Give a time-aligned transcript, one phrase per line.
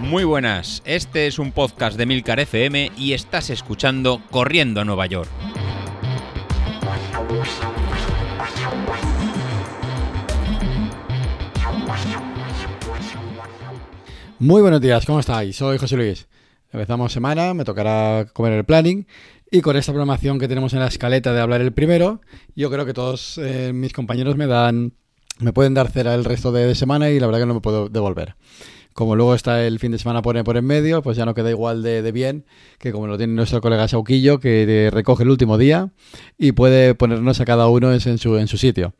[0.00, 5.06] Muy buenas, este es un podcast de Milcar FM y estás escuchando Corriendo a Nueva
[5.06, 5.28] York.
[14.38, 15.56] Muy buenos días, ¿cómo estáis?
[15.56, 16.28] Soy José Luis.
[16.72, 19.06] Empezamos semana, me tocará comer el planning
[19.50, 22.20] y con esta programación que tenemos en la escaleta de hablar el primero,
[22.54, 24.92] yo creo que todos eh, mis compañeros me dan,
[25.38, 27.88] me pueden dar cera el resto de, semana y la verdad que no me puedo
[27.88, 28.34] devolver
[28.98, 31.50] como luego está el fin de semana por, por en medio, pues ya no queda
[31.50, 32.44] igual de, bien
[32.80, 35.92] que como lo tiene nuestro colega Sauquillo, que recoge el último día
[36.36, 38.94] y puede ponernos a cada uno en su, en sitio.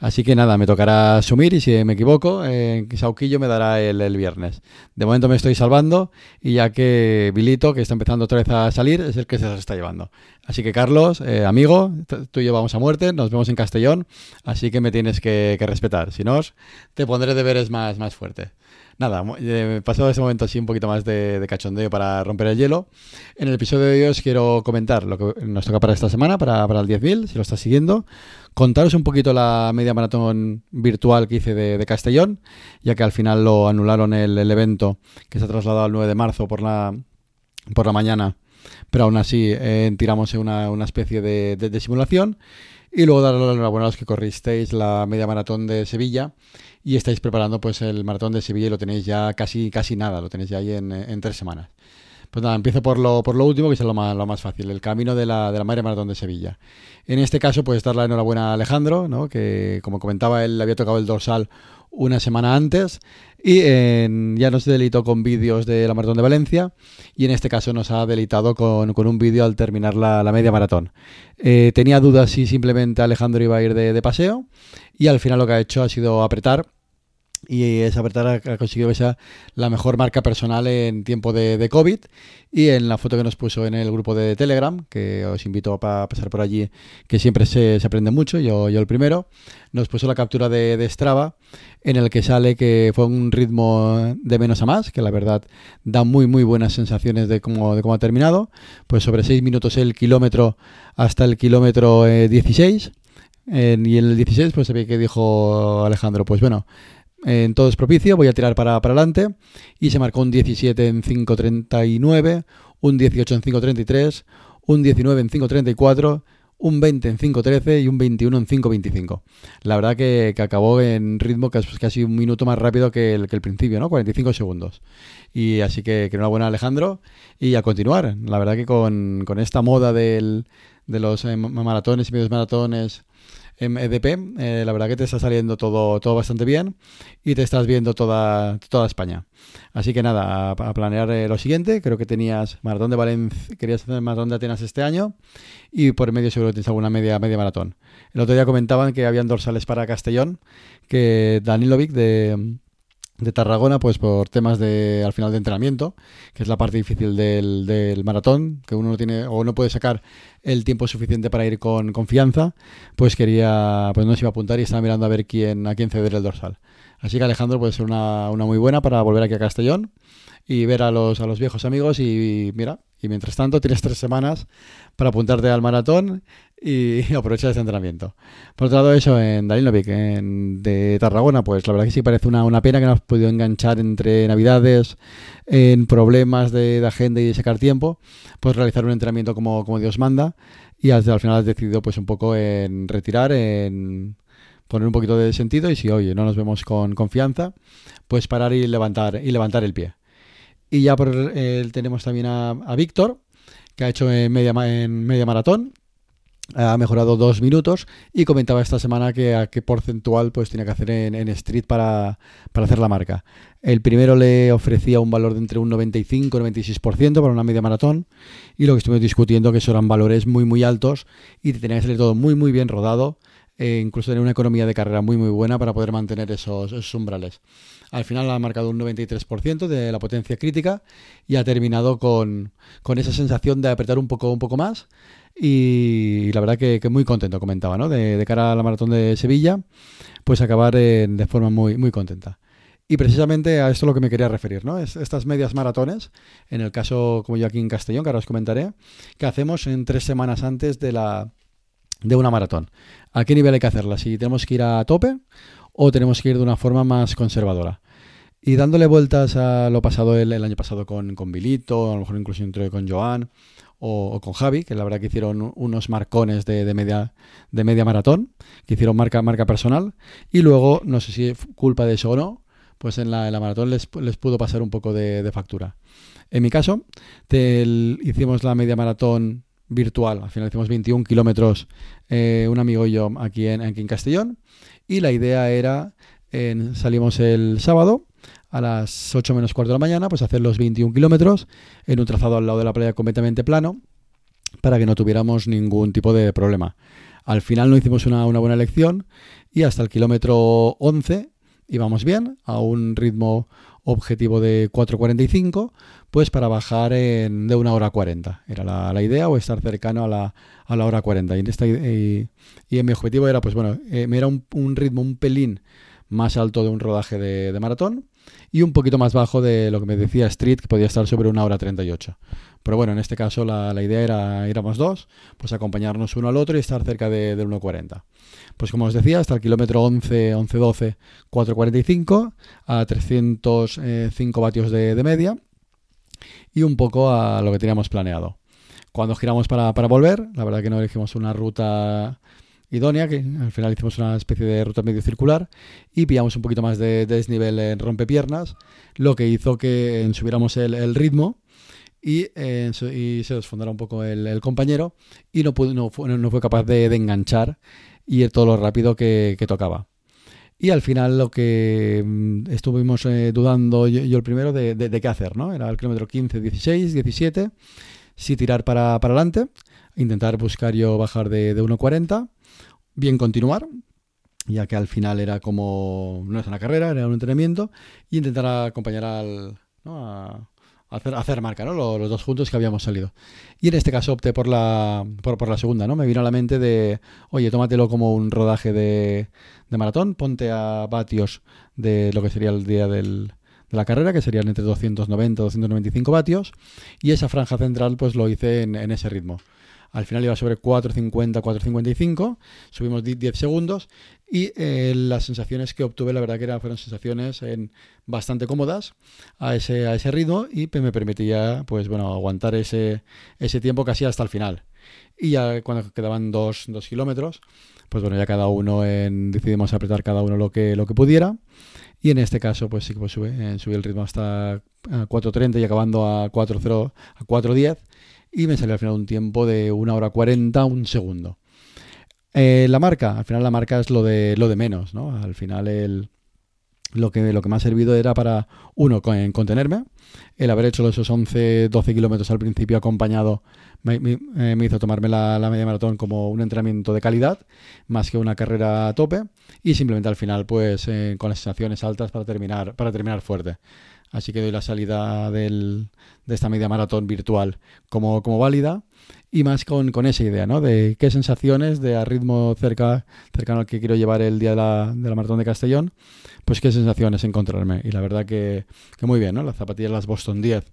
[0.00, 4.16] Así que nada, me tocará asumir y si me equivoco, eh, Sauquillo me dará el,
[4.18, 4.60] viernes.
[4.94, 6.12] De momento me estoy salvando
[6.42, 9.46] y ya que Vilito, que está empezando otra vez a salir, es el que se
[9.46, 10.10] las está llevando.
[10.44, 11.90] Así que Carlos, eh, amigo,
[12.30, 14.06] tú y yo vamos a muerte, nos vemos en Castellón,
[14.44, 16.12] así que me tienes que, respetar.
[16.12, 16.38] Si no,
[16.92, 18.50] te pondré deberes más, más fuertes.
[18.98, 22.88] Nada, eh, pasado ese momento así un poquito más de, cachondeo para romper el hielo.
[23.36, 26.36] En el episodio de hoy os quiero comentar lo que nos toca para esta semana,
[26.36, 28.06] para, para el 10.000, si lo estás siguiendo.
[28.54, 32.40] Contaros un poquito la media maratón virtual que hice de, Castellón,
[32.82, 36.14] ya que al final lo anularon el, evento que se ha trasladado al 9 de
[36.16, 36.92] marzo por la,
[37.76, 38.36] por la mañana.
[38.90, 42.38] Pero aún así eh, tiramos una, una especie de, de simulación.
[42.90, 46.32] Y luego darle la enhorabuena a los que corristeis la media maratón de Sevilla
[46.82, 50.22] y estáis preparando pues el maratón de Sevilla y lo tenéis ya casi, casi nada,
[50.22, 51.68] lo tenéis ya ahí en, tres semanas.
[52.30, 54.70] Pues nada, empiezo por lo, por lo último, que es lo más, lo más fácil,
[54.70, 56.58] el camino de la, de la Madre Maratón de Sevilla.
[57.06, 59.28] En este caso, pues dar la enhorabuena a Alejandro, ¿no?
[59.28, 61.50] que como comentaba, él había tocado el dorsal
[61.90, 63.00] una semana antes
[63.42, 66.72] y ya nos delitó con vídeos de la Maratón de Valencia
[67.14, 70.92] y en este caso nos ha delitado con, un vídeo al terminar la, media maratón.
[71.38, 74.44] Eh, tenía dudas si simplemente Alejandro iba a ir de paseo
[74.98, 76.66] y al final lo que ha hecho ha sido apretar
[77.46, 79.18] y esa apretar ha conseguido que sea
[79.54, 81.98] la mejor marca personal en tiempo de, COVID
[82.50, 85.74] y en la foto que nos puso en el grupo de Telegram, que os invito
[85.74, 86.70] a pasar por allí,
[87.06, 89.28] que siempre se, aprende mucho, yo, yo el primero,
[89.72, 91.36] nos puso la captura de, Strava
[91.82, 95.42] en el que sale que fue un ritmo de menos a más, que la verdad
[95.84, 98.50] da muy muy buenas sensaciones de cómo, de cómo ha terminado,
[98.86, 100.56] pues sobre 6 minutos el kilómetro
[100.96, 102.92] hasta el kilómetro 16.
[103.50, 106.66] Eh, y en el 16 pues sabía que dijo Alejandro, pues bueno,
[107.28, 109.28] en todo es propicio, voy a tirar para, para adelante
[109.78, 112.44] y se marcó un 17 en 5.39,
[112.80, 114.24] un 18 en 5.33,
[114.66, 116.22] un 19 en 5.34,
[116.58, 119.22] un 20 en 5.13 y un 21 en 5.25.
[119.62, 123.28] La verdad que, acabó en ritmo que es casi un minuto más rápido que el,
[123.28, 123.88] que el principio, ¿no?
[123.88, 124.82] 45 segundos.
[125.32, 127.00] Y así que, que enhorabuena Alejandro
[127.38, 128.16] y a continuar.
[128.24, 130.46] La verdad que con, con esta moda del,
[130.86, 133.04] de los eh, maratones y medios maratones
[133.58, 136.76] EDP, eh, la verdad que te está saliendo todo, todo bastante bien
[137.24, 139.26] y te estás viendo toda, toda España.
[139.72, 141.82] Así que nada, a, planear eh, lo siguiente.
[141.82, 145.14] Creo que tenías maratón de Valencia, querías hacer maratón de Atenas este año
[145.72, 147.74] y por medio seguro tienes alguna media, media maratón.
[148.12, 150.38] El otro día comentaban que habían dorsales para Castellón,
[150.88, 152.58] que Danilovic de
[153.18, 155.94] de Tarragona, pues por temas de al final de entrenamiento,
[156.34, 159.70] que es la parte difícil del, del, maratón, que uno no tiene o no puede
[159.70, 160.02] sacar
[160.42, 162.54] el tiempo suficiente para ir con confianza,
[162.96, 165.74] pues quería, pues no se iba a apuntar y estaba mirando a ver quién, a
[165.74, 166.58] quién ceder el dorsal.
[167.00, 169.92] Así que Alejandro puede ser una, una muy buena para volver aquí a Castellón
[170.46, 173.98] y ver a los, a los viejos amigos y, mira, y mientras tanto tienes tres
[173.98, 174.46] semanas
[174.96, 176.22] para apuntarte al maratón
[176.60, 178.14] y aprovechar ese entrenamiento.
[178.56, 182.28] Por otro lado, eso en Dalinovic, en, de Tarragona, pues la verdad que sí parece
[182.28, 184.96] una, una pena que no has podido enganchar entre navidades,
[185.46, 188.00] en problemas de, agenda y de sacar tiempo,
[188.40, 190.34] pues realizar un entrenamiento como, como Dios manda
[190.80, 194.16] y al, al final has decidido pues un poco en retirar, en
[194.68, 197.54] poner un poquito de sentido y si, oye, no nos vemos con confianza,
[198.06, 199.94] pues parar y levantar, y levantar el pie.
[200.70, 203.18] Y ya por el, tenemos también a, Víctor,
[203.74, 205.72] que ha hecho en media, media maratón.
[206.54, 210.70] Ha mejorado dos minutos y comentaba esta semana que a qué porcentual pues tiene que
[210.70, 212.18] hacer en, Street para,
[212.52, 213.22] para, hacer la marca.
[213.60, 217.60] El primero le ofrecía un valor de entre un 95 y 96% para una media
[217.60, 218.06] maratón
[218.56, 221.06] y lo que estuvimos discutiendo que eran valores muy muy altos
[221.42, 223.18] y te tenía que salir todo muy muy bien rodado
[223.58, 227.42] e incluso tener una economía de carrera muy muy buena para poder mantener esos umbrales.
[227.90, 230.82] Al final ha marcado un 93% de la potencia crítica
[231.26, 232.52] y ha terminado con,
[232.96, 234.88] esa sensación de apretar un poco, un poco más.
[235.34, 237.88] Y la verdad que, muy contento, comentaba, ¿no?
[237.88, 239.60] De, cara a la maratón de Sevilla,
[240.24, 242.38] pues acabar de forma muy, muy contenta.
[242.90, 244.78] Y precisamente a esto es lo que me quería referir, ¿no?
[244.78, 246.10] Es estas medias maratones,
[246.48, 248.72] en el caso como yo aquí en Castellón, que ahora os comentaré,
[249.18, 251.30] que hacemos en tres semanas antes de la
[252.00, 252.70] de una maratón.
[253.12, 253.98] ¿A qué nivel hay que hacerla?
[253.98, 255.18] Si tenemos que ir a tope
[255.80, 257.80] o tenemos que ir de una forma más conservadora.
[258.42, 262.16] Y dándole vueltas a lo pasado el, año pasado con, con Bilito, a lo mejor
[262.16, 263.30] incluso con Joan
[263.78, 267.14] o, con Javi, que la verdad que hicieron unos marcones de, media,
[267.52, 268.32] de media maratón,
[268.66, 269.94] que hicieron marca, marca personal,
[270.32, 272.42] y luego, no sé si culpa de eso o no,
[272.78, 275.76] pues en la, maratón les, pudo pasar un poco de, factura.
[276.32, 276.86] En mi caso,
[277.30, 281.68] hicimos la media maratón virtual, al final hicimos 21 kilómetros,
[282.08, 284.38] eh, un amigo y yo aquí en, Castellón,
[284.86, 285.94] y la idea era,
[286.74, 288.06] salimos el sábado,
[288.50, 291.48] a las 8 menos cuarto de la mañana, pues hacer los 21 kilómetros
[291.86, 293.80] en un trazado al lado de la playa completamente plano
[294.62, 296.76] para que no tuviéramos ningún tipo de problema.
[297.24, 299.06] Al final no hicimos una, buena elección
[299.52, 301.30] y hasta el kilómetro 11
[301.68, 303.48] íbamos bien, a un ritmo
[303.90, 305.72] objetivo de 4.45,
[306.10, 308.42] pues para bajar en, de una hora 40.
[308.46, 310.34] Era la, idea o estar cercano a la,
[310.66, 311.36] a la hora 40.
[311.36, 312.28] Y en, esta, y,
[312.70, 315.60] en mi objetivo era, pues bueno, eh, era un, un, ritmo un pelín
[316.10, 318.04] más alto de un rodaje de, de maratón
[318.52, 321.30] y un poquito más bajo de lo que me decía Street, que podía estar sobre
[321.30, 322.18] una hora 38.
[322.62, 326.56] Pero bueno, en este caso la, idea era, éramos dos, pues acompañarnos uno al otro
[326.56, 328.02] y estar cerca de, del 1.40.
[328.56, 330.96] Pues como os decía, hasta el kilómetro 11, 11, 12,
[331.30, 332.32] 4.45
[332.66, 335.36] a 305 vatios de, de, media
[336.52, 338.38] y un poco a lo que teníamos planeado.
[338.92, 342.20] Cuando giramos para, para volver, la verdad que no elegimos una ruta
[342.70, 345.48] idónea, que al final hicimos una especie de ruta medio circular
[345.94, 348.56] y pillamos un poquito más de, desnivel en rompepiernas,
[348.96, 351.38] lo que hizo que subiéramos el, ritmo
[352.08, 354.94] y, eh, y, se desfondara un poco el, compañero
[355.30, 357.58] y no, pudo, no, fue, no, fue, capaz de, enganchar
[358.06, 359.88] y todo lo rápido que, tocaba.
[360.58, 365.08] Y al final lo que mm, estuvimos eh, dudando yo, el primero de, de, qué
[365.08, 365.52] hacer, ¿no?
[365.52, 367.50] Era el kilómetro 15, 16, 17,
[368.16, 369.48] si tirar para, para adelante,
[369.94, 372.30] intentar buscar yo bajar de, de 1.40
[372.94, 373.68] bien continuar,
[374.46, 377.70] ya que al final era como, no es una carrera, era un entrenamiento,
[378.08, 380.48] y intentar acompañar al, a,
[380.90, 381.74] hacer, hacer marca, ¿no?
[381.74, 383.12] Los, dos juntos que habíamos salido.
[383.60, 385.96] Y en este caso opté por la, por, la segunda, ¿no?
[385.96, 387.00] Me vino a la mente de,
[387.30, 389.28] oye, tómatelo como un rodaje de,
[389.70, 391.42] de maratón, ponte a vatios
[391.76, 393.32] de lo que sería el día del,
[393.70, 396.52] de la carrera, que serían entre 290 y 295 vatios,
[397.02, 399.38] y esa franja central pues lo hice en, en ese ritmo.
[399.90, 402.36] Al final iba sobre 4.50, 4.55,
[402.70, 403.88] subimos 10 segundos
[404.30, 407.72] y eh, las sensaciones que obtuve, la verdad que eran, fueron sensaciones en,
[408.04, 408.94] bastante cómodas
[409.38, 413.02] a ese, a ese ritmo y me permitía pues bueno aguantar ese,
[413.38, 414.64] ese tiempo casi hasta el final.
[415.18, 417.40] Y ya cuando quedaban dos, kilómetros,
[417.88, 421.36] pues bueno, ya cada uno en, decidimos apretar cada uno lo que, lo que pudiera.
[422.00, 425.64] Y en este caso, pues sí que pues eh, subí el ritmo hasta 4.30 y
[425.64, 427.78] acabando a 4.0 a 4.10
[428.32, 431.38] y me salió al final un tiempo de una hora 40, un segundo.
[432.34, 435.16] Eh, la marca, al final la marca es lo de, lo de menos, ¿no?
[435.16, 436.10] Al final el,
[436.92, 439.84] lo, que, lo que me ha servido era para, uno, contenerme,
[440.36, 443.42] el haber hecho esos 11, 12 kilómetros al principio acompañado
[443.82, 447.40] me, eh, hizo tomarme la, media maratón como un entrenamiento de calidad,
[447.86, 449.22] más que una carrera a tope,
[449.62, 453.56] y simplemente al final, pues, eh, con las sensaciones altas para terminar, para terminar fuerte.
[454.10, 455.86] Así que doy la salida de
[456.28, 457.58] esta media maratón virtual
[457.88, 458.82] como, válida
[459.30, 460.60] y más con, esa idea, ¿no?
[460.60, 464.56] De qué sensaciones de a ritmo cerca, cercano al que quiero llevar el día de
[464.56, 465.92] la, maratón de Castellón,
[466.44, 467.82] pues qué sensaciones encontrarme.
[467.84, 468.64] Y la verdad que,
[469.02, 469.42] muy bien, ¿no?
[469.42, 470.64] Las zapatillas, las Boston 10,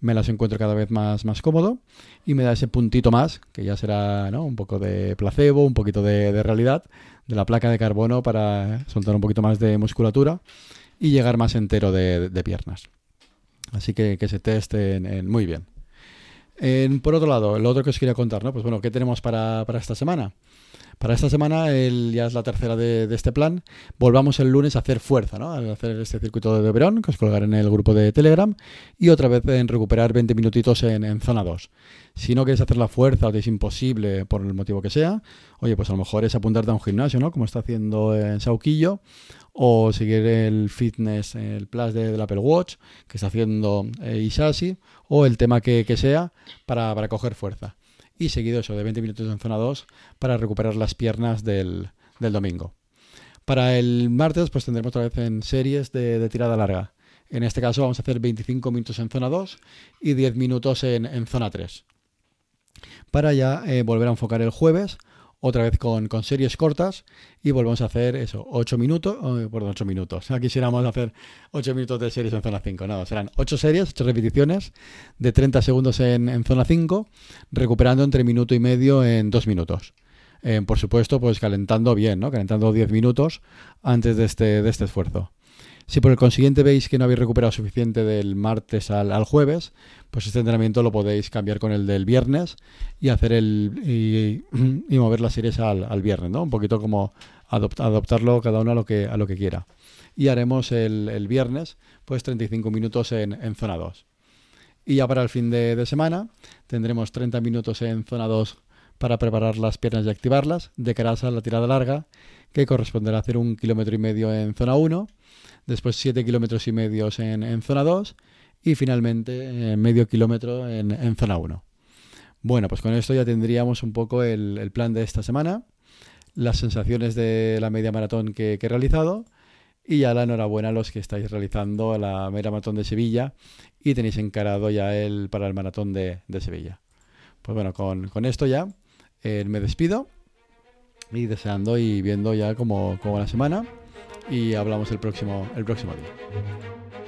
[0.00, 1.78] me las encuentro cada vez más, más cómodo
[2.24, 4.44] y me da ese puntito más, que ya será ¿no?
[4.44, 6.84] un poco de placebo, un poquito de, de realidad,
[7.28, 10.40] de la placa de carbono para soltar un poquito más de musculatura
[11.00, 12.84] y llegar más entero de, piernas.
[13.72, 15.64] Así que que se testen muy bien.
[17.00, 18.52] por otro lado, lo otro que os quería contar, ¿no?
[18.52, 20.32] Pues bueno, ¿qué tenemos para, esta semana?
[21.00, 23.62] Para esta semana, el, ya es la tercera de, este plan,
[23.98, 25.50] volvamos el lunes a hacer fuerza, ¿no?
[25.50, 28.54] A hacer este circuito de Verón, que os colgaré en el grupo de Telegram,
[28.98, 31.70] y otra vez en recuperar 20 minutitos en, zona 2.
[32.14, 35.22] Si no quieres hacer la fuerza o te es imposible por el motivo que sea,
[35.60, 37.30] oye, pues a lo mejor es apuntarte a un gimnasio, ¿no?
[37.30, 39.00] Como está haciendo en Sauquillo,
[39.52, 42.76] o seguir el fitness, el plus de, del Apple Watch
[43.08, 44.76] que está haciendo eh, Isashi,
[45.08, 46.34] o el tema que, sea
[46.66, 47.76] para, coger fuerza.
[48.20, 49.86] Y seguido eso de 20 minutos en zona 2
[50.18, 52.74] para recuperar las piernas del, del domingo.
[53.46, 56.92] Para el martes pues tendremos otra vez en series de, tirada larga.
[57.30, 59.58] En este caso vamos a hacer 25 minutos en zona 2
[60.02, 61.86] y 10 minutos en, en zona 3.
[63.10, 64.98] Para ya eh, volver a enfocar el jueves
[65.40, 67.04] otra vez con, series cortas
[67.42, 70.30] y volvemos a hacer eso, 8 minutos, oh, perdón, 8 minutos.
[70.30, 71.12] Aquí quisiéramos hacer
[71.52, 72.86] 8 minutos de series en zona 5.
[72.86, 74.72] No, serán 8 series, 8 repeticiones
[75.18, 77.08] de 30 segundos en, zona 5,
[77.52, 79.94] recuperando entre minuto y medio en 2 minutos.
[80.42, 82.30] Eh, por supuesto, pues calentando bien, ¿no?
[82.30, 83.42] Calentando 10 minutos
[83.82, 85.30] antes de este, de este esfuerzo.
[85.90, 89.72] Si por el consiguiente veis que no habéis recuperado suficiente del martes al, jueves,
[90.12, 92.54] pues este entrenamiento lo podéis cambiar con el del viernes
[93.00, 96.44] y hacer el y, mover las series al, viernes, ¿no?
[96.44, 97.12] Un poquito como
[97.48, 99.66] adoptarlo cada uno a lo que a lo que quiera.
[100.14, 104.06] Y haremos el, viernes, pues 35 minutos en, en, zona 2.
[104.86, 106.28] Y ya para el fin de, de semana
[106.68, 108.58] tendremos 30 minutos en zona 2
[108.98, 112.06] para preparar las piernas y activarlas, de cara a la tirada larga,
[112.52, 115.08] que corresponderá a hacer un kilómetro y medio en zona 1
[115.70, 118.16] después 7 kilómetros y medio en, zona 2
[118.62, 121.64] y finalmente eh, medio kilómetro en, zona 1.
[122.42, 125.62] Bueno, pues con esto ya tendríamos un poco el, plan de esta semana,
[126.34, 129.24] las sensaciones de la media maratón que, he realizado
[129.86, 133.34] y ya la enhorabuena a los que estáis realizando la media maratón de Sevilla
[133.82, 136.80] y tenéis encarado ya el para el maratón de, Sevilla.
[137.42, 138.66] Pues bueno, con, esto ya
[139.22, 140.08] eh, me despido
[141.12, 143.64] y deseando y viendo ya como, como la semana
[144.30, 146.99] y hablamos el próximo, el próximo día.